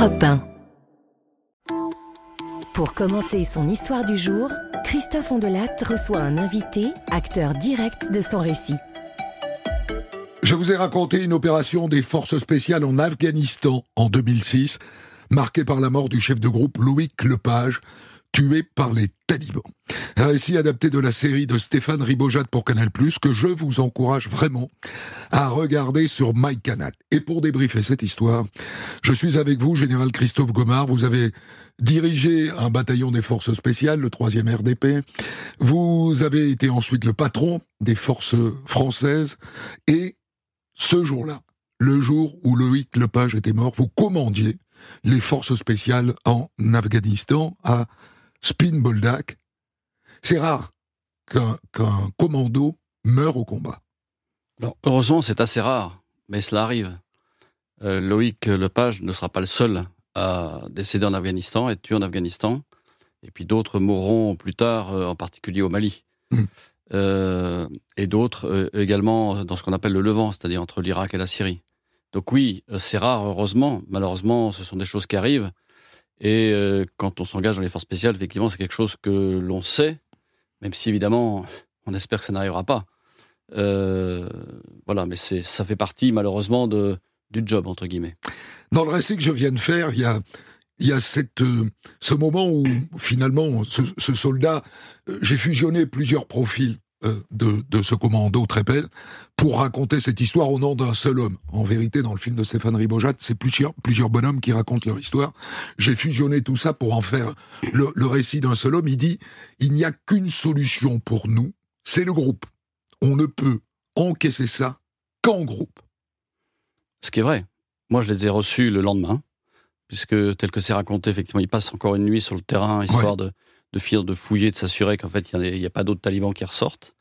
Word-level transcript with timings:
Europe 0.00 0.24
1. 0.24 0.42
Pour 2.72 2.94
commenter 2.94 3.44
son 3.44 3.68
histoire 3.68 4.06
du 4.06 4.16
jour, 4.16 4.50
Christophe 4.82 5.30
Ondelat 5.30 5.76
reçoit 5.86 6.22
un 6.22 6.38
invité, 6.38 6.86
acteur 7.10 7.52
direct 7.52 8.10
de 8.10 8.22
son 8.22 8.38
récit. 8.38 8.76
Je 10.42 10.54
vous 10.54 10.72
ai 10.72 10.76
raconté 10.76 11.22
une 11.22 11.34
opération 11.34 11.86
des 11.86 12.00
forces 12.00 12.38
spéciales 12.38 12.86
en 12.86 12.98
Afghanistan 12.98 13.84
en 13.94 14.08
2006, 14.08 14.78
marquée 15.28 15.66
par 15.66 15.80
la 15.80 15.90
mort 15.90 16.08
du 16.08 16.18
chef 16.18 16.40
de 16.40 16.48
groupe 16.48 16.78
Loïc 16.78 17.22
Lepage, 17.22 17.82
tué 18.32 18.62
par 18.62 18.92
les 18.92 19.08
talibans. 19.26 19.62
Un 20.16 20.26
récit 20.26 20.56
adapté 20.56 20.90
de 20.90 20.98
la 20.98 21.12
série 21.12 21.46
de 21.46 21.58
Stéphane 21.58 22.02
Ribojat 22.02 22.44
pour 22.50 22.64
Canal+, 22.64 22.90
que 23.20 23.32
je 23.32 23.46
vous 23.46 23.80
encourage 23.80 24.28
vraiment 24.28 24.70
à 25.30 25.48
regarder 25.48 26.06
sur 26.06 26.32
MyCanal. 26.34 26.92
Et 27.10 27.20
pour 27.20 27.40
débriefer 27.40 27.82
cette 27.82 28.02
histoire, 28.02 28.44
je 29.02 29.12
suis 29.12 29.38
avec 29.38 29.60
vous, 29.60 29.76
Général 29.76 30.12
Christophe 30.12 30.52
Gomard. 30.52 30.86
Vous 30.86 31.04
avez 31.04 31.32
dirigé 31.80 32.50
un 32.50 32.70
bataillon 32.70 33.10
des 33.10 33.22
forces 33.22 33.52
spéciales, 33.52 34.00
le 34.00 34.08
3e 34.08 34.54
RDP. 34.54 35.04
Vous 35.58 36.22
avez 36.22 36.50
été 36.50 36.70
ensuite 36.70 37.04
le 37.04 37.12
patron 37.12 37.60
des 37.80 37.94
forces 37.94 38.36
françaises. 38.66 39.38
Et 39.86 40.16
ce 40.74 41.04
jour-là, 41.04 41.40
le 41.78 42.00
jour 42.00 42.36
où 42.44 42.56
Loïc 42.56 42.96
Lepage 42.96 43.34
était 43.34 43.54
mort, 43.54 43.72
vous 43.76 43.88
commandiez 43.88 44.58
les 45.04 45.20
forces 45.20 45.54
spéciales 45.54 46.14
en 46.24 46.48
Afghanistan 46.74 47.56
à 47.64 47.86
Spin 48.40 48.80
Boldak. 48.80 49.36
C'est 50.22 50.38
rare 50.38 50.72
qu'un 51.26 51.58
commando 52.18 52.76
meure 53.04 53.36
au 53.36 53.44
combat. 53.44 53.80
Alors, 54.60 54.76
heureusement, 54.84 55.22
c'est 55.22 55.40
assez 55.40 55.60
rare, 55.60 56.02
mais 56.28 56.40
cela 56.40 56.64
arrive. 56.64 56.98
Euh, 57.82 58.00
Loïc 58.00 58.46
Lepage 58.46 59.00
ne 59.00 59.12
sera 59.12 59.28
pas 59.28 59.40
le 59.40 59.46
seul 59.46 59.84
à 60.14 60.60
décéder 60.70 61.06
en 61.06 61.14
Afghanistan, 61.14 61.70
être 61.70 61.80
tué 61.80 61.94
en 61.94 62.02
Afghanistan. 62.02 62.60
Et 63.22 63.30
puis 63.30 63.44
d'autres 63.44 63.78
mourront 63.78 64.36
plus 64.36 64.54
tard, 64.54 64.92
euh, 64.92 65.06
en 65.06 65.14
particulier 65.14 65.62
au 65.62 65.68
Mali. 65.68 66.04
Hmm. 66.30 66.44
Euh, 66.92 67.68
et 67.96 68.06
d'autres 68.06 68.70
également 68.74 69.44
dans 69.44 69.54
ce 69.54 69.62
qu'on 69.62 69.72
appelle 69.72 69.92
le 69.92 70.00
Levant, 70.00 70.32
c'est-à-dire 70.32 70.60
entre 70.60 70.82
l'Irak 70.82 71.14
et 71.14 71.18
la 71.18 71.26
Syrie. 71.26 71.62
Donc 72.12 72.32
oui, 72.32 72.64
c'est 72.78 72.98
rare, 72.98 73.24
heureusement. 73.24 73.82
Malheureusement, 73.88 74.50
ce 74.50 74.64
sont 74.64 74.76
des 74.76 74.84
choses 74.84 75.06
qui 75.06 75.16
arrivent. 75.16 75.52
Et 76.20 76.52
euh, 76.52 76.84
quand 76.96 77.20
on 77.20 77.24
s'engage 77.24 77.56
dans 77.56 77.62
les 77.62 77.68
forces 77.68 77.82
spéciales, 77.82 78.14
effectivement, 78.14 78.50
c'est 78.50 78.58
quelque 78.58 78.74
chose 78.74 78.96
que 79.00 79.38
l'on 79.38 79.62
sait, 79.62 79.98
même 80.60 80.74
si 80.74 80.88
évidemment, 80.90 81.46
on 81.86 81.94
espère 81.94 82.20
que 82.20 82.26
ça 82.26 82.32
n'arrivera 82.32 82.64
pas. 82.64 82.84
Euh, 83.56 84.28
voilà, 84.86 85.06
mais 85.06 85.16
ça 85.16 85.64
fait 85.64 85.76
partie 85.76 86.12
malheureusement 86.12 86.68
du 86.68 87.42
job, 87.44 87.66
entre 87.66 87.86
guillemets. 87.86 88.16
Dans 88.72 88.84
le 88.84 88.90
récit 88.90 89.16
que 89.16 89.22
je 89.22 89.32
viens 89.32 89.50
de 89.50 89.58
faire, 89.58 89.90
il 89.94 90.00
y 90.00 90.04
a, 90.04 90.20
y 90.78 90.92
a 90.92 90.96
euh, 90.96 91.70
ce 92.00 92.14
moment 92.14 92.48
où 92.50 92.64
finalement, 92.98 93.64
ce, 93.64 94.14
soldat, 94.14 94.62
j'ai 95.22 95.36
fusionné 95.38 95.86
plusieurs 95.86 96.26
profils 96.26 96.76
de, 97.02 97.64
de, 97.68 97.82
ce 97.82 97.94
commando 97.94 98.44
Trépel 98.46 98.86
pour 99.36 99.60
raconter 99.60 100.00
cette 100.00 100.20
histoire 100.20 100.50
au 100.50 100.58
nom 100.58 100.74
d'un 100.74 100.92
seul 100.92 101.18
homme. 101.18 101.38
En 101.48 101.62
vérité, 101.62 102.02
dans 102.02 102.12
le 102.12 102.18
film 102.18 102.36
de 102.36 102.44
Stéphane 102.44 102.76
Ribojat, 102.76 103.14
c'est 103.18 103.34
plusieurs, 103.34 103.72
plusieurs 103.74 104.10
bonhommes 104.10 104.40
qui 104.40 104.52
racontent 104.52 104.88
leur 104.88 104.98
histoire. 104.98 105.32
J'ai 105.78 105.96
fusionné 105.96 106.42
tout 106.42 106.56
ça 106.56 106.72
pour 106.74 106.94
en 106.94 107.00
faire 107.00 107.34
le, 107.72 107.88
le 107.94 108.06
récit 108.06 108.40
d'un 108.40 108.54
seul 108.54 108.74
homme. 108.74 108.88
Il 108.88 108.96
dit, 108.96 109.18
il 109.58 109.72
n'y 109.72 109.84
a 109.84 109.92
qu'une 109.92 110.28
solution 110.28 110.98
pour 110.98 111.26
nous, 111.26 111.52
c'est 111.84 112.04
le 112.04 112.12
groupe. 112.12 112.44
On 113.00 113.16
ne 113.16 113.26
peut 113.26 113.60
encaisser 113.96 114.46
ça 114.46 114.78
qu'en 115.22 115.44
groupe. 115.44 115.80
Ce 117.02 117.10
qui 117.10 117.20
est 117.20 117.24
vrai. 117.24 117.46
Moi, 117.88 118.02
je 118.02 118.12
les 118.12 118.26
ai 118.26 118.28
reçus 118.28 118.70
le 118.70 118.80
lendemain, 118.80 119.22
puisque 119.88 120.36
tel 120.36 120.50
que 120.50 120.60
c'est 120.60 120.72
raconté, 120.72 121.10
effectivement, 121.10 121.40
ils 121.40 121.48
passent 121.48 121.72
encore 121.72 121.96
une 121.96 122.04
nuit 122.04 122.20
sur 122.20 122.34
le 122.34 122.42
terrain, 122.42 122.84
histoire 122.84 123.16
de 123.16 123.32
de 123.72 123.78
finir 123.78 124.04
de 124.04 124.14
fouiller, 124.14 124.50
de 124.50 124.56
s'assurer 124.56 124.96
qu'en 124.96 125.08
fait, 125.08 125.32
il 125.32 125.38
n'y 125.38 125.66
a, 125.66 125.70
pas 125.70 125.84
d'autres 125.84 126.00
talibans 126.00 126.34
qui 126.34 126.44
ressortent. 126.44 126.94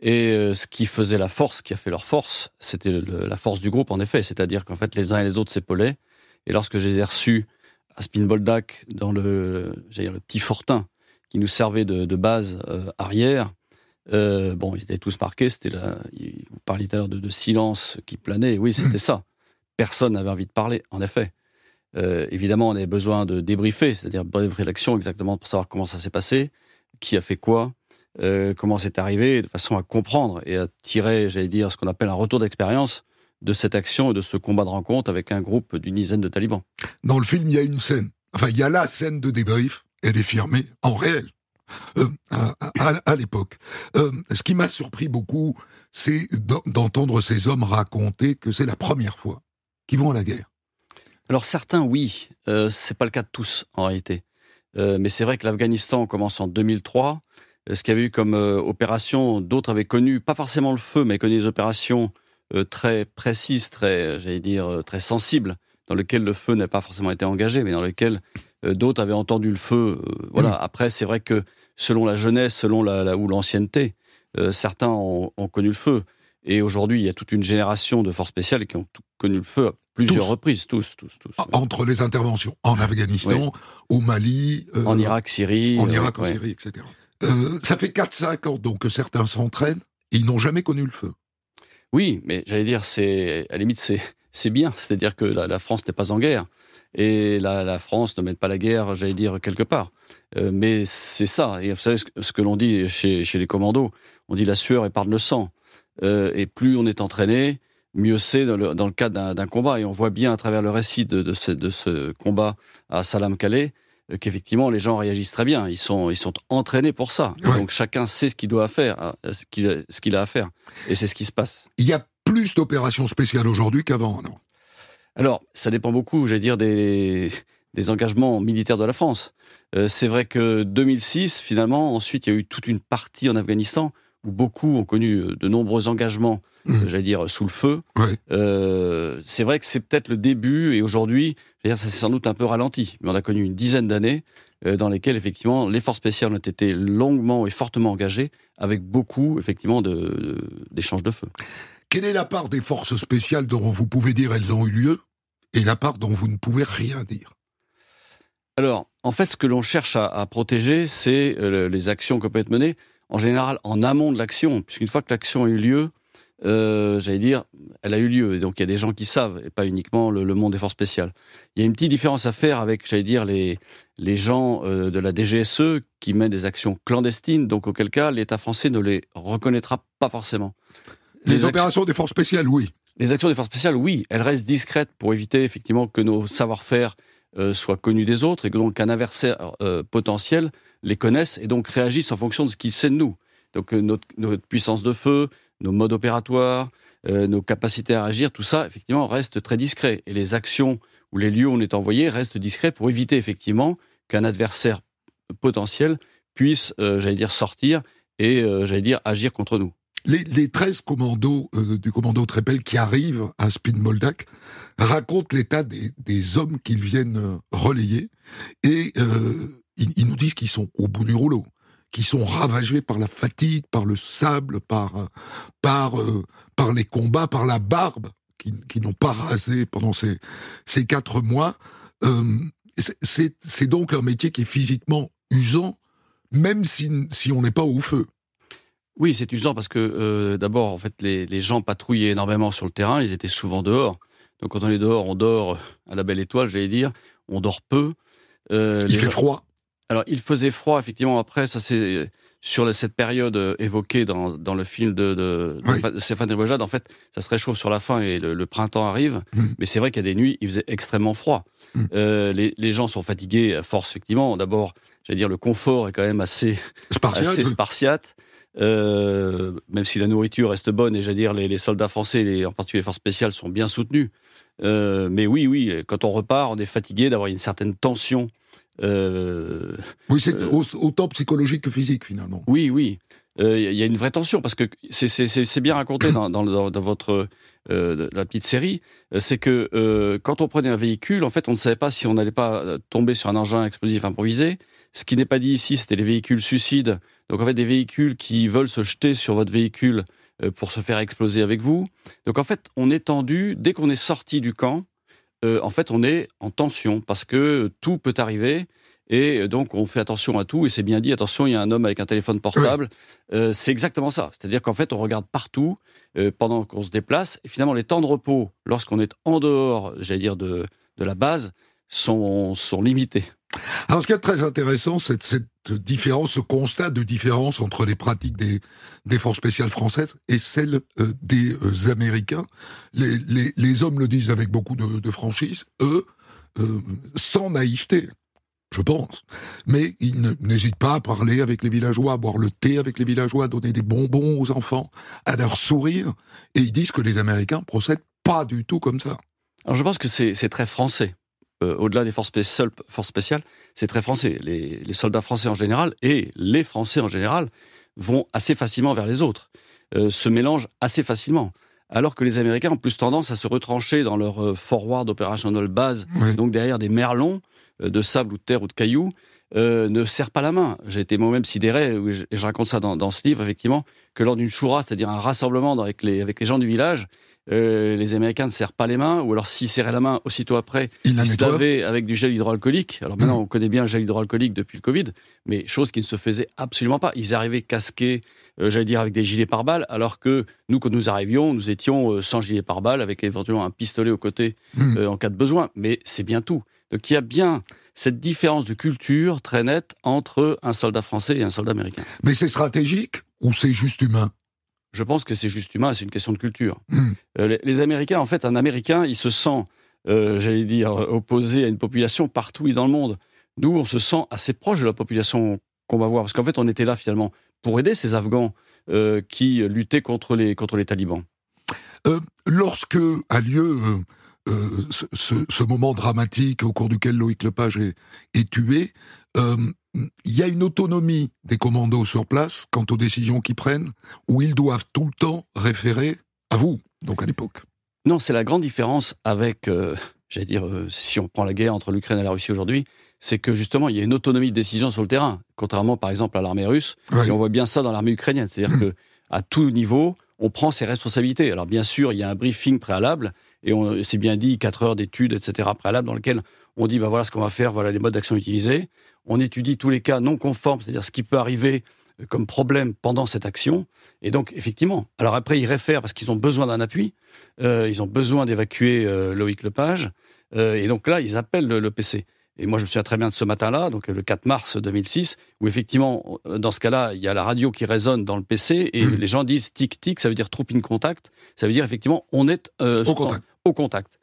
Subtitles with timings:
[0.00, 3.60] Et euh, ce qui faisait la force, qui a fait leur force, c'était la force
[3.60, 4.22] du groupe, en effet.
[4.22, 5.96] C'est-à-dire qu'en fait, les uns et les autres s'épaulaient.
[6.46, 7.46] Et lorsque je les ai reçus
[7.96, 10.86] à Spinboldak, dans le, dire, le petit fortin
[11.30, 13.52] qui nous servait de, base euh, arrière,
[14.12, 15.50] euh, bon, ils étaient tous marqués.
[15.50, 18.56] C'était là, vous parliez tout à l'heure de, de, silence qui planait.
[18.56, 19.24] Oui, c'était ça.
[19.76, 21.32] Personne n'avait envie de parler, en effet.
[21.96, 25.98] Euh, évidemment, on avait besoin de débriefer, c'est-à-dire débriefer l'action exactement pour savoir comment ça
[25.98, 26.50] s'est passé,
[27.00, 27.72] qui a fait quoi,
[28.20, 31.86] euh, comment c'est arrivé, de façon à comprendre et à tirer, j'allais dire, ce qu'on
[31.86, 33.04] appelle un retour d'expérience
[33.40, 36.28] de cette action et de ce combat de rencontre avec un groupe d'une dizaine de
[36.28, 36.62] talibans.
[37.04, 39.30] Dans le film, il y a une scène, enfin, il y a la scène de
[39.30, 41.28] débrief, elle est firmée en réel.
[41.98, 42.08] Euh,
[43.04, 43.58] à, l'époque.
[43.94, 45.54] ce qui m'a surpris beaucoup,
[45.92, 46.26] c'est
[46.64, 49.42] d'entendre ces hommes raconter que c'est la première fois
[49.86, 50.50] qu'ils vont à la guerre.
[51.28, 54.22] Alors certains, oui, euh, c'est pas le cas de tous en réalité.
[54.76, 57.20] Euh, mais c'est vrai que l'Afghanistan commence en 2003.
[57.68, 60.78] Euh, ce qu'il y avait eu comme euh, opération, d'autres avaient connu, pas forcément le
[60.78, 62.10] feu, mais connu des opérations
[62.70, 65.56] très précises, très, j'allais dire, très sensibles,
[65.86, 68.22] dans lesquelles le feu n'a pas forcément été engagé, mais dans lesquelles
[68.62, 70.00] d'autres avaient entendu le feu.
[70.32, 70.52] voilà.
[70.52, 70.58] Mmh.
[70.60, 71.42] Après, c'est vrai que
[71.76, 73.96] selon la jeunesse, selon la, ou l'ancienneté,
[74.50, 76.04] certains ont, ont, connu le feu.
[76.42, 78.86] Et aujourd'hui, il y a toute une génération de forces spéciales qui ont
[79.18, 79.72] connu le feu
[80.06, 81.34] plusieurs reprises, tous, tous, tous.
[81.52, 83.52] Entre les interventions en Afghanistan,
[83.88, 86.84] au Mali, euh, en Irak, Syrie, en Irak, en Syrie, etc.
[87.22, 91.12] Euh, ça fait 4-5 ans donc que certains s'entraînent, ils n'ont jamais connu le feu.
[91.92, 94.00] Oui, mais j'allais dire, c'est à la limite, c'est
[94.30, 96.46] c'est bien, c'est-à-dire que la, France n'est pas en guerre
[96.94, 99.90] et la, la, France ne mène pas la guerre, j'allais dire quelque part.
[100.36, 101.62] Euh, mais c'est ça.
[101.62, 103.90] Et vous savez ce que, l'on dit chez, chez les commandos,
[104.28, 105.50] on dit la sueur épargne le sang.
[106.02, 107.60] Euh, et plus on est entraîné,
[107.94, 109.80] mieux c'est dans le, dans le cadre d'un combat.
[109.80, 112.56] Et on voit bien à travers le récit de, de, ce, de ce, combat
[112.88, 113.72] à Salam Calais
[114.12, 115.68] euh, qu'effectivement les gens réagissent très bien.
[115.68, 117.34] Ils sont, ils sont entraînés pour ça.
[117.42, 120.48] Donc chacun sait ce qu'il doit faire, euh, ce qu'il, ce qu'il a à faire.
[120.88, 121.66] Et c'est ce qui se passe.
[121.76, 124.34] Il y a plus d'opérations spéciales aujourd'hui qu'avant, non?
[125.16, 127.32] Alors, ça dépend beaucoup, j'allais dire, des,
[127.74, 129.34] des engagements militaires de la France.
[129.74, 133.36] Euh, c'est vrai que 2006, finalement, ensuite, il y a eu toute une partie en
[133.36, 133.92] Afghanistan
[134.28, 136.88] où beaucoup ont connu de nombreux engagements Mmh.
[136.88, 137.80] j'allais dire, sous le feu.
[138.30, 141.34] Euh, c'est vrai que c'est peut-être le début, et aujourd'hui,
[141.64, 144.22] ça s'est sans doute un peu ralenti, mais on a connu une dizaine d'années
[144.66, 149.38] euh, dans lesquelles, effectivement, les forces spéciales ont été longuement et fortement engagées, avec beaucoup,
[149.38, 151.28] effectivement, d'échanges de, de feu.
[151.88, 155.00] Quelle est la part des forces spéciales dont vous pouvez dire elles ont eu lieu,
[155.54, 157.32] et la part dont vous ne pouvez rien dire?
[158.58, 162.42] Alors, en fait, ce que l'on cherche à, protéger, c'est euh, les actions qui peuvent
[162.42, 162.76] être menées,
[163.08, 165.90] en général en amont de l'action, puisqu'une fois que l'action a eu lieu,
[166.44, 167.44] euh, j'allais dire,
[167.82, 168.34] elle a eu lieu.
[168.34, 170.58] Et donc il y a des gens qui savent, et pas uniquement le, monde des
[170.58, 171.12] forces spéciales.
[171.56, 173.58] Il y a une petite différence à faire avec, j'allais dire, les,
[173.98, 178.38] les gens euh, de la DGSE qui mènent des actions clandestines, donc auquel cas l'État
[178.38, 180.54] français ne les reconnaîtra pas forcément.
[181.24, 182.70] Les, opérations des forces spéciales, oui.
[182.96, 186.96] Les actions des forces spéciales, oui, elles restent discrètes pour éviter effectivement que nos savoir-faire
[187.36, 189.52] euh, soient connus des autres et que donc un adversaire
[189.90, 190.50] potentiel
[190.82, 193.16] les connaisse et donc réagisse en fonction de ce qu'il sait de nous.
[193.54, 195.28] Donc notre, notre puissance de feu,
[195.60, 196.70] nos modes opératoires,
[197.08, 200.02] euh, nos capacités à agir, tout ça, effectivement, reste très discret.
[200.06, 200.80] Et les actions
[201.12, 203.78] ou les lieux où on est envoyé restent discrets pour éviter, effectivement,
[204.08, 204.80] qu'un adversaire
[205.40, 205.98] potentiel
[206.34, 207.82] puisse, euh, j'allais dire, sortir
[208.18, 209.72] et, euh, j'allais dire, agir contre nous.
[210.04, 214.26] Les, les 13 commandos du commando Trépel qui arrivent à Spinmoldak
[214.78, 218.08] racontent l'état des, des, hommes qu'ils viennent relayer
[218.62, 218.92] et
[219.78, 221.44] ils, ils, nous disent qu'ils sont au bout du rouleau
[221.90, 225.08] qui sont ravagés par la fatigue, par le sable, par,
[225.62, 226.22] par, euh,
[226.54, 230.18] par les combats, par la barbe, qui, qui n'ont pas rasé pendant ces,
[230.66, 231.56] ces quatre mois.
[232.04, 232.38] Euh,
[233.02, 235.78] c'est donc un métier qui est physiquement usant,
[236.30, 238.06] même si, si on n'est pas au feu.
[238.98, 242.66] Oui, c'est usant parce que euh, d'abord, en fait, les, les, gens patrouillaient énormément sur
[242.66, 243.98] le terrain, ils étaient souvent dehors.
[244.40, 245.58] Donc quand on est dehors, on dort
[245.88, 246.92] à la belle étoile, j'allais dire,
[247.28, 247.94] on dort peu.
[248.52, 249.44] Euh, Il fait froid.
[249.88, 251.18] Alors, il faisait froid, effectivement.
[251.18, 255.98] Après, ça c'est sur cette période euh, évoquée dans, dans le film de, de, de
[255.98, 256.30] Stéphane
[256.62, 259.22] En fait, ça se réchauffe sur la fin et le, printemps arrive.
[259.34, 259.46] Mmh.
[259.58, 261.44] Mais c'est vrai qu'il y a des nuits, il faisait extrêmement froid.
[261.74, 261.84] Mmh.
[261.94, 264.36] Euh, les, les, gens sont fatigués à force, effectivement.
[264.36, 264.74] D'abord,
[265.04, 266.58] j'allais dire, le confort est quand même assez
[266.90, 267.26] spartiate.
[267.26, 268.14] Assez spartiate.
[268.60, 272.46] Euh, même si la nourriture reste bonne et j'allais dire les, les soldats français, les,
[272.46, 274.10] en particulier les forces spéciales, sont bien soutenus.
[274.62, 278.28] Euh, mais oui, oui, quand on repart, on est fatigué d'avoir une certaine tension euh,
[278.80, 282.42] oui, c'est euh, autant psychologique que physique finalement.
[282.46, 282.98] Oui, oui.
[283.40, 286.80] Il euh, y a une vraie tension parce que c'est bien raconté dans, dans, dans
[286.80, 287.28] votre
[287.68, 288.80] la petite série.
[289.18, 292.14] C'est que quand on prenait un véhicule, en fait, on ne savait pas si on
[292.14, 294.58] n'allait pas tomber sur un engin explosif improvisé.
[294.92, 296.98] Ce qui n'est pas dit ici, c'était les véhicules suicides.
[297.28, 300.04] Donc en fait, des véhicules qui veulent se jeter sur votre véhicule
[300.56, 301.84] pour se faire exploser avec vous.
[302.26, 304.84] Donc en fait, on est tendu dès qu'on est sorti du camp.
[305.44, 308.66] Euh, en fait, on est en tension parce que tout peut arriver.
[309.10, 310.66] Et donc, on fait attention à tout.
[310.66, 312.90] Et c'est bien dit, attention, il y a un homme avec un téléphone portable.
[313.32, 314.30] Euh, c'est exactement ça.
[314.32, 315.78] C'est-à-dire qu'en fait, on regarde partout
[316.18, 317.40] euh, pendant qu'on se déplace.
[317.44, 320.66] Et finalement, les temps de repos, lorsqu'on est en dehors, j'allais dire, de,
[320.98, 321.52] de la base,
[321.88, 323.24] sont, sont limités.
[323.88, 327.96] Alors, ce qui est très intéressant, c'est cette différence, ce constat de différence entre les
[327.96, 332.46] pratiques des, forces spéciales françaises et celles euh, des euh, Américains.
[332.92, 336.04] Les, hommes le disent avec beaucoup de, de franchise, eux,
[336.58, 336.80] euh,
[337.16, 338.08] sans naïveté,
[338.74, 339.22] je pense.
[339.66, 343.04] Mais ils n'hésitent pas à parler avec les villageois, à boire le thé avec les
[343.04, 344.90] villageois, à donner des bonbons aux enfants,
[345.24, 346.12] à leur sourire.
[346.54, 349.16] Et ils disent que les Américains procèdent pas du tout comme ça.
[349.64, 351.14] Alors je pense que c'est très français.
[351.64, 353.42] Euh, au-delà des forces spéciales, forces spéciales
[353.74, 354.38] c'est très français.
[354.42, 357.48] Les, les, soldats français en général et les Français en général
[357.96, 359.50] vont assez facilement vers les autres,
[359.96, 361.52] euh, se mélangent assez facilement.
[361.88, 365.66] Alors que les Américains ont plus tendance à se retrancher dans leur euh, forward operational
[365.66, 366.06] base,
[366.36, 367.40] donc derrière des merlons
[367.80, 369.08] de sable ou de terre ou de cailloux,
[369.54, 370.76] ne serrent pas la main.
[370.86, 372.00] J'ai été moi-même sidéré, et
[372.30, 373.84] je, raconte ça dans, dans, ce livre, effectivement,
[374.14, 377.06] que lors d'une choura, c'est-à-dire un rassemblement avec les, avec les gens du village,
[377.50, 380.56] euh, les Américains ne serrent pas les mains, ou alors s'ils serraient la main aussitôt
[380.56, 383.00] après, ils, se lavaient avec du gel hydroalcoolique.
[383.02, 383.42] Alors maintenant, mmh.
[383.42, 385.04] on connaît bien le gel hydroalcoolique depuis le Covid,
[385.46, 387.12] mais chose qui ne se faisait absolument pas.
[387.16, 388.20] Ils arrivaient casqués,
[388.60, 392.12] euh, j'allais dire, avec des gilets pare-balles, alors que nous, quand nous arrivions, nous étions
[392.12, 395.06] euh, sans gilet pare-balles, avec éventuellement un pistolet au côté mmh.
[395.06, 395.70] en cas de besoin.
[395.74, 396.62] Mais c'est bien tout.
[396.90, 397.62] Donc il y a bien
[397.98, 402.04] cette différence de culture très nette entre un soldat français et un soldat américain.
[402.22, 404.30] Mais c'est stratégique ou c'est juste humain?
[404.92, 406.80] Je pense que c'est juste humain, c'est une question de culture.
[406.90, 407.14] Hmm.
[407.40, 409.64] Euh, les, Américains, en fait, un Américain, il se sent,
[410.06, 413.16] euh, j'allais dire, opposé à une population partout et dans le monde.
[413.60, 416.58] Nous, on se sent assez proche de la population qu'on va voir, parce qu'en fait,
[416.58, 418.54] on était là finalement pour aider ces Afghans
[418.90, 421.24] euh, qui luttaient contre les, contre les talibans.
[422.46, 423.76] lorsque a lieu
[425.12, 427.94] ce, moment dramatique au cours duquel Loïc Lepage est,
[428.34, 428.92] est tué,
[430.24, 433.90] il y a une autonomie des commandos sur place quant aux décisions qu'ils prennent,
[434.28, 436.18] où ils doivent tout le temps référer
[436.50, 437.62] à vous, donc à l'époque.
[438.04, 439.96] Non, c'est la grande différence avec, euh,
[440.28, 442.84] j'allais dire, euh, si on prend la guerre entre l'Ukraine et la Russie aujourd'hui,
[443.20, 446.10] c'est que justement, il y a une autonomie de décision sur le terrain, contrairement par
[446.10, 448.80] exemple à l'armée russe, et on voit bien ça dans l'armée ukrainienne, c'est-à-dire mmh.
[448.80, 448.94] que
[449.30, 451.50] à tout niveau, on prend ses responsabilités.
[451.50, 454.82] Alors bien sûr, il y a un briefing préalable, et on c'est bien dit, quatre
[454.82, 456.42] heures d'études, etc., préalables, dans lequel
[456.76, 458.88] on dit, bah voilà ce qu'on va faire, voilà les modes d'action utilisés.
[459.26, 461.82] On étudie tous les cas non conformes, c'est-à-dire ce qui peut arriver
[462.28, 463.86] comme problème pendant cette action.
[464.22, 467.14] Et donc, effectivement, alors après, ils réfèrent parce qu'ils ont besoin d'un appui,
[467.60, 470.10] ils ont besoin d'évacuer Loïc Lepage,
[470.56, 472.26] et donc là, ils appellent le, PC.
[472.58, 475.36] Et moi, je me souviens très bien de ce matin-là, donc le 4 mars 2006,
[475.60, 478.90] où effectivement, dans ce cas-là, il y a la radio qui résonne dans le PC
[478.92, 479.14] et mmh.
[479.14, 482.48] les gens disent tic-tic, ça veut dire troupe in contact, ça veut dire effectivement on
[482.48, 483.42] est au contact.
[483.64, 484.18] Au contact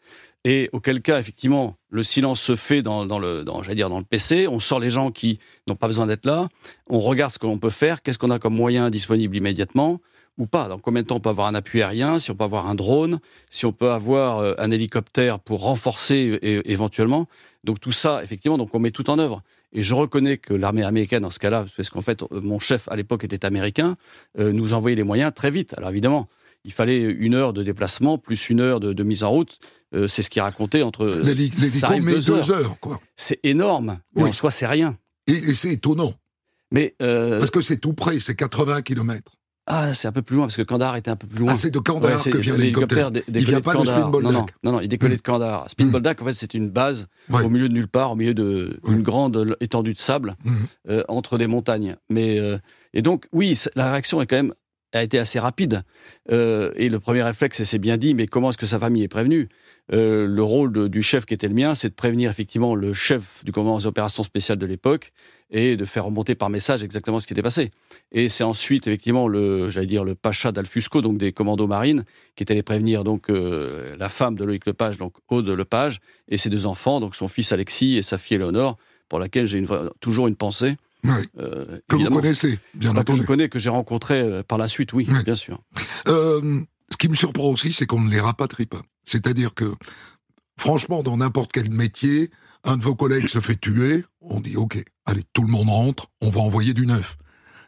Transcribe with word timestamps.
et 0.47 0.69
auquel 0.73 1.01
cas, 1.01 1.19
effectivement, 1.19 1.75
le 1.89 2.03
silence 2.03 2.39
se 2.39 2.55
fait 2.55 2.83
dans, 2.83 3.03
le, 3.03 3.43
dans, 3.43 3.61
dire, 3.61 3.89
dans 3.89 3.97
le 3.97 4.05
PC, 4.05 4.47
on 4.47 4.59
sort 4.59 4.79
les 4.79 4.91
gens 4.91 5.09
qui 5.09 5.39
n'ont 5.67 5.75
pas 5.75 5.87
besoin 5.87 6.05
d'être 6.05 6.27
là, 6.27 6.47
on 6.87 6.99
regarde 6.99 7.31
ce 7.31 7.39
que 7.39 7.47
l'on 7.47 7.57
peut 7.57 7.71
faire, 7.71 8.03
qu'est-ce 8.03 8.19
qu'on 8.19 8.29
a 8.29 8.37
comme 8.37 8.53
moyen 8.53 8.91
disponible 8.91 9.35
immédiatement, 9.35 9.99
ou 10.37 10.45
pas? 10.45 10.67
Dans 10.67 10.77
combien 10.77 11.01
de 11.01 11.07
temps 11.07 11.15
on 11.15 11.19
peut 11.19 11.29
avoir 11.29 11.47
un 11.47 11.55
appui 11.55 11.81
aérien, 11.81 12.19
si 12.19 12.29
on 12.29 12.35
peut 12.35 12.43
avoir 12.43 12.67
un 12.67 12.75
drone, 12.75 13.19
si 13.49 13.65
on 13.65 13.71
peut 13.71 13.89
avoir 13.89 14.37
euh, 14.37 14.53
un 14.59 14.69
hélicoptère 14.69 15.39
pour 15.39 15.61
renforcer 15.61 16.37
éventuellement? 16.65 17.25
Donc 17.63 17.79
tout 17.79 17.91
ça, 17.91 18.23
effectivement, 18.23 18.59
donc 18.59 18.75
on 18.75 18.79
met 18.79 18.91
tout 18.91 19.09
en 19.09 19.17
œuvre. 19.17 19.41
Et 19.73 19.81
je 19.81 19.95
reconnais 19.95 20.37
que 20.37 20.53
l'armée 20.53 20.83
américaine, 20.83 21.23
dans 21.23 21.31
ce 21.31 21.39
cas-là, 21.39 21.65
parce 21.75 21.89
qu'en 21.89 22.01
fait, 22.01 22.23
mon 22.31 22.59
chef 22.59 22.87
à 22.89 22.95
l'époque 22.95 23.23
était 23.23 23.45
américain, 23.45 23.95
euh, 24.37 24.51
nous 24.51 24.73
envoyait 24.73 24.95
les 24.95 25.03
moyens 25.03 25.33
très 25.33 25.49
vite. 25.49 25.73
Alors 25.75 25.89
évidemment, 25.89 26.27
il 26.65 26.71
fallait 26.71 26.99
une 26.99 27.33
heure 27.33 27.53
de 27.53 27.63
déplacement 27.63 28.17
plus 28.19 28.49
une 28.49 28.59
heure 28.59 28.79
de 28.79 29.03
mise 29.03 29.23
en 29.23 29.29
route. 29.31 29.59
Euh, 29.95 30.07
c'est 30.07 30.21
ce 30.21 30.29
qui 30.29 30.39
est 30.39 30.41
raconté 30.41 30.83
entre. 30.83 31.09
ça 31.49 31.89
met 31.99 32.19
deux, 32.19 32.51
heures. 32.51 32.77
quoi. 32.79 32.99
C'est 33.15 33.39
énorme, 33.43 33.99
mais 34.15 34.23
en 34.23 34.33
soi, 34.33 34.51
c'est 34.51 34.67
rien. 34.67 34.97
Et, 35.27 35.53
c'est 35.53 35.71
étonnant. 35.73 36.13
Mais 36.71 36.95
euh, 37.01 37.39
Parce 37.39 37.51
que 37.51 37.61
c'est 37.61 37.77
tout 37.77 37.93
près, 37.93 38.19
c'est 38.19 38.35
80 38.35 38.81
km. 38.81 39.31
Ah, 39.67 39.95
c'est 39.95 40.07
un 40.07 40.11
peu 40.11 40.21
plus 40.21 40.35
loin, 40.35 40.45
parce 40.45 40.57
que 40.57 40.61
Kandahar 40.61 40.95
était 40.95 41.09
un 41.09 41.15
peu 41.15 41.25
plus 41.25 41.39
loin. 41.39 41.53
Ah, 41.53 41.57
c'est 41.57 41.71
de 41.71 41.79
Kandahar 41.79 42.23
que 42.23 42.37
vient 42.37 42.55
l'hélicoptère. 42.55 43.09
Il 43.27 43.45
vient 43.45 43.61
pas 43.61 43.73
de, 43.73 43.83
Spinboldak. 43.83 44.31
Non, 44.31 44.45
non, 44.63 44.71
non, 44.73 44.79
il 44.79 44.87
décollait 44.87 45.15
de 45.15 45.21
hmm. 45.21 45.23
Kandahar. 45.23 45.69
Spinboldak, 45.69 46.21
en 46.21 46.25
fait, 46.25 46.33
c'est 46.33 46.53
une 46.53 46.69
base 46.69 47.07
au 47.31 47.49
milieu 47.49 47.67
de 47.67 47.73
nulle 47.73 47.87
part, 47.87 48.11
au 48.11 48.15
milieu 48.15 48.35
d'une 48.35 49.01
grande 49.01 49.55
étendue 49.61 49.93
de 49.93 49.99
sable, 49.99 50.35
hmm. 50.43 50.53
euh, 50.89 51.03
entre 51.07 51.39
des 51.39 51.47
montagnes. 51.47 51.95
Mais, 52.09 52.39
et 52.93 53.01
donc, 53.01 53.27
oui, 53.31 53.59
la 53.75 53.91
réaction 53.91 54.21
est 54.21 54.27
quand 54.27 54.35
même 54.35 54.53
a 54.95 55.03
été 55.03 55.19
assez 55.19 55.39
rapide. 55.39 55.83
et 56.29 56.89
le 56.89 56.97
premier 56.99 57.23
réflexe, 57.23 57.63
c'est 57.63 57.79
bien 57.79 57.97
dit, 57.97 58.13
mais 58.13 58.27
comment 58.27 58.49
est-ce 58.49 58.57
que 58.57 58.65
sa 58.65 58.79
famille 58.79 59.03
est 59.03 59.07
prévenue? 59.07 59.49
Euh, 59.93 60.25
le 60.25 60.41
rôle 60.41 60.89
du 60.89 61.03
chef 61.03 61.25
qui 61.25 61.33
était 61.33 61.47
le 61.47 61.53
mien, 61.53 61.75
c'est 61.75 61.89
de 61.89 61.93
prévenir 61.93 62.31
effectivement 62.31 62.73
le 62.73 62.93
chef 62.93 63.45
du 63.45 63.51
commandement 63.51 63.77
des 63.77 63.85
opérations 63.85 64.23
spéciales 64.23 64.57
de 64.57 64.65
l'époque 64.65 65.11
et 65.51 65.77
de 65.77 65.85
faire 65.85 66.05
remonter 66.05 66.33
par 66.33 66.49
message 66.49 66.81
exactement 66.81 67.19
ce 67.19 67.27
qui 67.27 67.33
était 67.33 67.43
passé. 67.43 67.69
Et 68.11 68.29
c'est 68.29 68.43
ensuite 68.43 68.87
effectivement 68.87 69.27
le, 69.27 69.69
j'allais 69.69 69.85
dire 69.85 70.03
le 70.03 70.15
pacha 70.15 70.51
d'Alfusco, 70.51 71.01
donc 71.01 71.19
des 71.19 71.33
commandos 71.33 71.67
marines, 71.67 72.03
qui 72.35 72.43
est 72.43 72.51
allé 72.51 72.63
prévenir 72.63 73.03
donc 73.03 73.29
euh, 73.29 73.95
la 73.97 74.09
femme 74.09 74.35
de 74.35 74.43
Loïc 74.43 74.65
Lepage, 74.65 74.97
donc 74.97 75.13
Aude 75.29 75.47
Lepage, 75.47 75.99
et 76.29 76.37
ses 76.37 76.49
deux 76.49 76.65
enfants, 76.65 76.99
donc 76.99 77.15
son 77.15 77.27
fils 77.27 77.51
Alexis 77.51 77.97
et 77.97 78.01
sa 78.01 78.17
fille 78.17 78.35
Éléonore, 78.35 78.77
pour 79.07 79.19
laquelle 79.19 79.45
j'ai 79.45 79.63
toujours 79.99 80.27
une 80.27 80.35
pensée. 80.35 80.77
Euh, 81.37 81.79
que 81.87 81.95
vous 81.95 82.09
connaissez, 82.09 82.59
bien 82.73 82.91
entendu. 82.91 83.19
Que 83.19 83.23
je 83.23 83.27
connais, 83.27 83.49
que 83.49 83.59
j'ai 83.59 83.69
rencontré 83.69 84.43
par 84.43 84.57
la 84.57 84.67
suite, 84.67 84.93
oui, 84.93 85.07
bien 85.23 85.35
sûr. 85.35 85.59
ce 86.05 86.97
qui 86.97 87.09
me 87.09 87.15
surprend 87.15 87.49
aussi, 87.49 87.73
c'est 87.73 87.85
qu'on 87.85 88.01
ne 88.01 88.09
les 88.09 88.19
rapatrie 88.19 88.65
pas. 88.65 88.81
C'est-à-dire 89.03 89.53
que, 89.53 89.73
franchement, 90.57 91.03
dans 91.03 91.17
n'importe 91.17 91.51
quel 91.51 91.71
métier, 91.71 92.31
un 92.63 92.77
de 92.77 92.83
vos 92.83 92.95
collègues 92.95 93.27
se 93.27 93.39
fait 93.39 93.59
tuer, 93.59 94.03
on 94.21 94.39
dit 94.39 94.55
OK, 94.55 94.83
allez, 95.05 95.23
tout 95.33 95.43
le 95.43 95.49
monde 95.49 95.69
rentre, 95.69 96.07
on 96.21 96.29
va 96.29 96.41
envoyer 96.41 96.73
du 96.73 96.85
neuf. 96.85 97.17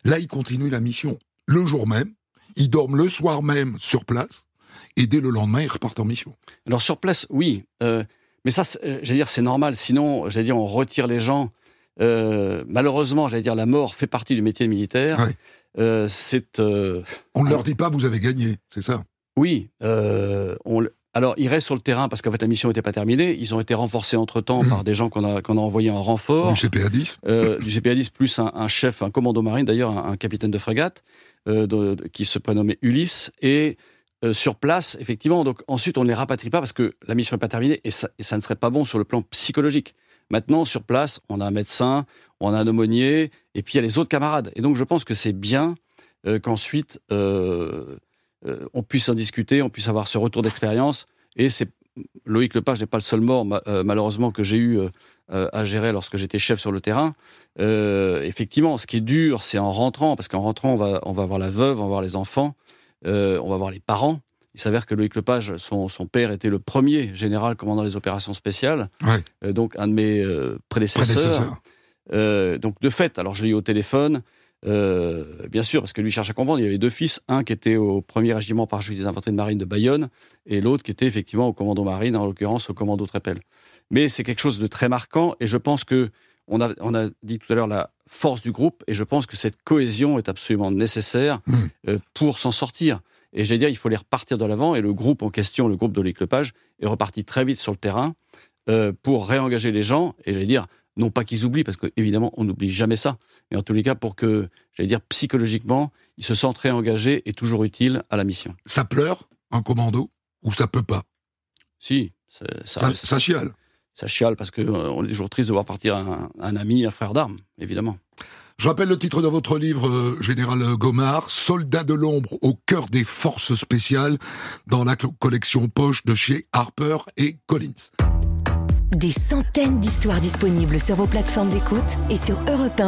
Là, 0.04 0.20
ils 0.20 0.28
continuent 0.28 0.72
la 0.72 0.80
mission 0.80 1.20
le 1.48 1.66
jour 1.66 1.88
même, 1.88 2.12
ils 2.56 2.70
dorment 2.70 2.98
le 2.98 3.10
soir 3.10 3.42
même 3.42 3.78
sur 3.80 4.06
place, 4.06 4.48
et 4.96 5.08
dès 5.08 5.22
le 5.22 5.30
lendemain, 5.30 5.62
ils 5.62 5.68
repartent 5.68 6.00
en 6.00 6.06
mission. 6.06 6.36
Alors 6.66 6.82
sur 6.82 6.98
place, 6.98 7.26
oui, 7.30 7.64
euh, 7.82 8.04
mais 8.46 8.52
ça, 8.52 8.64
euh, 8.84 9.00
j'allais 9.02 9.20
dire, 9.20 9.30
c'est 9.30 9.42
normal. 9.42 9.76
Sinon, 9.76 10.30
j'allais 10.30 10.46
dire, 10.46 10.58
on 10.58 10.66
retire 10.66 11.08
les 11.08 11.20
gens. 11.20 11.52
Euh, 12.00 12.64
malheureusement, 12.68 13.28
j'allais 13.28 13.44
dire, 13.44 13.56
la 13.56 13.66
mort 13.66 13.96
fait 13.96 14.08
partie 14.08 14.36
du 14.36 14.42
métier 14.42 14.68
militaire. 14.68 15.28
c'est. 16.08 16.60
on 16.60 17.44
ne 17.44 17.50
leur 17.50 17.64
dit 17.64 17.76
pas, 17.76 17.90
vous 17.90 18.06
avez 18.06 18.20
gagné, 18.20 18.58
c'est 18.68 18.82
ça? 18.82 19.04
Oui, 19.36 19.70
on, 19.82 20.84
alors, 21.18 21.34
ils 21.38 21.48
restent 21.48 21.66
sur 21.66 21.74
le 21.74 21.82
terrain 21.82 22.10
parce 22.10 22.22
qu'en 22.22 22.30
fait, 22.30 22.44
la 22.44 22.48
mission 22.48 22.70
n'était 22.70 22.84
pas 22.84 22.92
terminée. 22.92 23.36
Ils 23.40 23.56
ont 23.56 23.60
été 23.60 23.74
renforcés 23.74 24.18
entre-temps 24.18 24.64
par 24.64 24.84
des 24.84 24.94
gens 24.94 25.10
qu'on 25.10 25.24
a, 25.24 25.42
qu'on 25.42 25.58
a 25.58 25.62
envoyés 25.62 25.90
en 25.90 26.04
renfort. 26.04 26.54
Du 26.54 26.68
CPA-10 26.68 27.18
euh, 27.28 27.58
Du 27.58 27.72
CPA-10, 27.72 28.12
plus 28.12 28.38
un, 28.38 28.68
chef, 28.68 29.02
un 29.02 29.10
commando 29.10 29.42
marine, 29.42 29.66
d'ailleurs, 29.66 29.98
un, 29.98 30.16
capitaine 30.16 30.52
de 30.52 30.60
frégate, 30.60 31.04
euh, 31.48 31.96
qui 32.14 32.24
se 32.24 32.38
prénommait 32.38 32.78
Ulysse. 32.84 33.32
Et 33.42 33.78
euh, 34.24 34.32
sur 34.32 34.58
place, 34.58 34.96
effectivement, 35.00 35.44
donc 35.44 35.64
ensuite, 35.68 35.98
on 35.98 36.04
ne 36.04 36.08
les 36.08 36.14
rapatrie 36.14 36.52
pas 36.52 36.60
parce 36.60 36.74
que 36.74 36.94
la 37.08 37.16
mission 37.16 37.36
n'est 37.36 37.40
pas 37.40 37.48
terminée 37.48 37.82
et 37.84 37.90
ça, 37.90 38.10
ne 38.20 38.40
serait 38.40 38.56
pas 38.56 38.70
bon 38.70 38.86
sur 38.86 39.00
le 39.00 39.04
plan 39.04 39.24
psychologique. 39.24 39.96
Maintenant, 40.30 40.66
sur 40.66 40.84
place, 40.84 41.20
on 41.30 41.40
a 41.42 41.46
un 41.46 41.52
médecin, 41.52 42.06
on 42.40 42.54
a 42.54 42.60
un 42.60 42.68
aumônier, 42.68 43.32
et 43.56 43.64
puis 43.64 43.74
il 43.74 43.78
y 43.78 43.80
a 43.80 43.82
les 43.82 43.98
autres 43.98 44.10
camarades. 44.10 44.52
Et 44.56 44.62
donc, 44.62 44.76
je 44.76 44.84
pense 44.84 45.04
que 45.04 45.14
c'est 45.14 45.34
bien 45.34 45.76
qu'ensuite, 46.42 47.00
euh, 48.46 48.68
on 48.74 48.84
puisse 48.84 49.10
en 49.10 49.14
discuter, 49.14 49.62
on 49.62 49.70
puisse 49.70 49.88
avoir 49.88 50.08
ce 50.08 50.18
retour 50.18 50.42
d'expérience. 50.42 51.08
Et 51.36 51.50
c'est 51.50 51.70
Loïc 52.26 52.54
Lepage 52.54 52.80
n'est 52.80 52.86
pas 52.86 52.98
le 52.98 53.04
seul 53.04 53.22
mort, 53.22 53.46
euh, 53.68 53.84
malheureusement, 53.84 54.32
que 54.32 54.44
j'ai 54.44 54.58
eu 54.58 54.80
euh, 54.80 55.50
à 55.52 55.66
gérer 55.66 55.92
lorsque 55.92 56.18
j'étais 56.18 56.38
chef 56.38 56.60
sur 56.60 56.72
le 56.72 56.80
terrain. 56.80 57.14
effectivement, 57.60 58.78
ce 58.78 58.86
qui 58.86 58.98
est 58.98 59.02
dur, 59.02 59.42
c'est 59.44 59.58
en 59.58 59.72
rentrant, 59.72 60.16
parce 60.16 60.28
qu'en 60.28 60.42
rentrant, 60.42 60.74
on 60.74 60.78
va, 60.78 61.00
on 61.04 61.12
va 61.12 61.26
voir 61.26 61.40
la 61.40 61.50
veuve, 61.50 61.80
on 61.80 61.84
va 61.84 61.88
voir 61.88 62.02
les 62.02 62.16
enfants, 62.16 62.56
on 63.06 63.50
va 63.50 63.58
voir 63.58 63.72
les 63.72 63.80
parents. 63.80 64.20
Il 64.58 64.62
s'avère 64.62 64.86
que 64.86 64.96
Loïc 64.96 65.16
Lepage, 65.16 65.56
son, 65.58 65.88
son 65.88 66.08
père 66.08 66.32
était 66.32 66.50
le 66.50 66.60
premier 66.60 67.16
général 67.16 67.56
commandant 67.56 67.84
les 67.84 67.96
opérations 67.96 68.34
spéciales, 68.34 68.90
donc 69.44 69.76
un 69.78 69.88
de 69.88 69.94
mes 69.94 70.26
prédécesseurs. 70.68 71.62
donc 72.12 72.82
de 72.82 72.90
fait, 72.90 73.20
alors 73.20 73.36
je 73.36 73.44
l'ai 73.44 73.52
eu 73.52 73.54
au 73.54 73.62
téléphone, 73.62 74.24
euh, 74.66 75.48
bien 75.50 75.62
sûr, 75.62 75.82
parce 75.82 75.94
que 75.94 76.02
lui 76.02 76.12
cherche 76.12 76.30
à 76.30 76.34
comprendre. 76.34 76.60
Il 76.60 76.64
y 76.64 76.68
avait 76.68 76.78
deux 76.78 76.90
fils, 76.90 77.22
un 77.28 77.44
qui 77.44 77.54
était 77.54 77.76
au 77.76 78.02
premier 78.02 78.34
régiment 78.34 78.66
parachutiste 78.68 79.02
des 79.02 79.08
infanteries 79.08 79.32
de 79.32 79.38
marine 79.38 79.58
de 79.58 79.66
Bayonne, 79.66 80.10
et 80.46 80.62
l'autre 80.62 80.84
qui 80.84 80.92
était 80.92 81.06
effectivement 81.06 81.48
au 81.48 81.54
commando 81.54 81.84
marine, 81.84 82.16
en 82.16 82.26
l'occurrence 82.26 82.70
au 82.70 82.74
commando 82.74 83.06
Trépel. 83.06 83.40
Mais 83.92 84.10
c'est 84.10 84.24
quelque 84.24 84.42
chose 84.42 84.60
de 84.60 84.68
très 84.68 84.90
marquant, 84.90 85.36
et 85.40 85.48
je 85.48 85.58
pense 85.58 85.84
que 85.84 86.10
on 86.48 86.62
a, 86.62 86.70
on 86.80 86.96
a 86.96 87.10
dit 87.24 87.40
tout 87.40 87.52
à 87.52 87.56
l'heure 87.56 87.68
la 87.68 87.92
force 88.08 88.42
du 88.42 88.52
groupe, 88.52 88.84
et 88.88 88.94
je 88.94 89.04
pense 89.04 89.26
que 89.26 89.36
cette 89.36 89.62
cohésion 89.64 90.18
est 90.18 90.30
absolument 90.30 90.72
nécessaire 90.72 91.42
mmh. 91.46 91.56
euh, 91.90 91.98
pour 92.14 92.40
s'en 92.40 92.52
sortir. 92.52 93.02
Et 93.34 93.46
j'allais 93.46 93.60
dire, 93.60 93.70
il 93.70 93.78
faut 93.78 93.90
les 93.90 93.96
repartir 93.96 94.38
de 94.38 94.46
l'avant, 94.46 94.76
et 94.76 94.82
le 94.82 94.94
groupe 94.94 95.22
en 95.22 95.30
question, 95.30 95.68
le 95.68 95.76
groupe 95.76 95.94
de 95.94 96.02
l'éclopage, 96.02 96.54
est 96.80 96.88
reparti 96.88 97.24
très 97.24 97.46
vite 97.46 97.60
sur 97.60 97.72
le 97.72 97.78
terrain 97.78 98.16
euh, 98.70 98.92
pour 99.04 99.28
réengager 99.28 99.72
les 99.72 99.84
gens, 99.84 100.16
et 100.26 100.34
j'allais 100.34 100.46
dire, 100.46 100.68
non 100.98 101.12
pas 101.12 101.24
qu'ils 101.24 101.46
oublient, 101.46 101.64
parce 101.64 101.78
qu'évidemment, 101.78 102.32
on 102.36 102.44
n'oublie 102.44 102.72
jamais 102.72 102.96
ça, 102.96 103.18
mais 103.52 103.58
en 103.58 103.64
tous 103.64 103.74
les 103.74 103.84
cas, 103.84 103.96
pour 103.96 104.16
que, 104.16 104.50
j'allais 104.74 104.88
dire, 104.88 105.02
psychologiquement, 105.02 105.92
ils 106.18 106.26
se 106.26 106.34
sentent 106.34 106.58
réengagés 106.58 107.22
et 107.30 107.34
toujours 107.34 107.64
utiles 107.64 108.04
à 108.10 108.18
la 108.18 108.24
mission. 108.24 108.56
Ça 108.66 108.84
pleure, 108.84 109.30
un 109.52 109.62
commando, 109.62 110.10
ou 110.44 110.52
ça 110.52 110.68
peut 110.68 110.84
pas? 110.84 111.04
Si. 111.80 112.12
Ça, 112.30 112.94
ça, 112.94 113.20
chiale 113.20 113.52
Ça 113.94 114.08
chiale, 114.08 114.36
parce 114.36 114.52
qu'on 114.52 114.62
euh, 114.62 115.04
est 115.04 115.10
toujours 115.10 115.30
triste 115.30 115.48
de 115.48 115.54
voir 115.54 115.66
partir 115.66 115.96
un, 115.96 116.56
ami, 116.56 116.86
un 116.86 116.92
frère 116.92 117.14
d'armes, 117.14 117.38
évidemment. 117.58 117.98
Je 118.60 118.68
rappelle 118.68 118.90
le 118.90 118.98
titre 118.98 119.22
de 119.22 119.28
votre 119.28 119.60
livre, 119.60 119.88
euh, 119.88 120.18
Général 120.20 120.64
Gomard, 120.78 121.30
Soldat 121.30 121.84
de 121.84 121.94
l'ombre 121.94 122.40
au 122.42 122.56
cœur 122.66 122.88
des 122.88 123.04
forces 123.04 123.54
spéciales, 123.54 124.18
dans 124.66 124.84
la 124.84 124.96
collection 124.96 125.68
poche 125.68 126.04
de 126.06 126.16
chez 126.16 126.48
Harper 126.54 126.98
et 127.18 127.38
Collins. 127.46 127.92
Des 128.96 129.12
centaines 129.12 129.80
d'histoires 129.80 130.22
disponibles 130.22 130.80
sur 130.80 130.96
vos 130.96 131.06
plateformes 131.06 131.50
d'écoute 131.50 132.00
et 132.10 132.18
sur 132.18 132.40
europe 132.50 132.82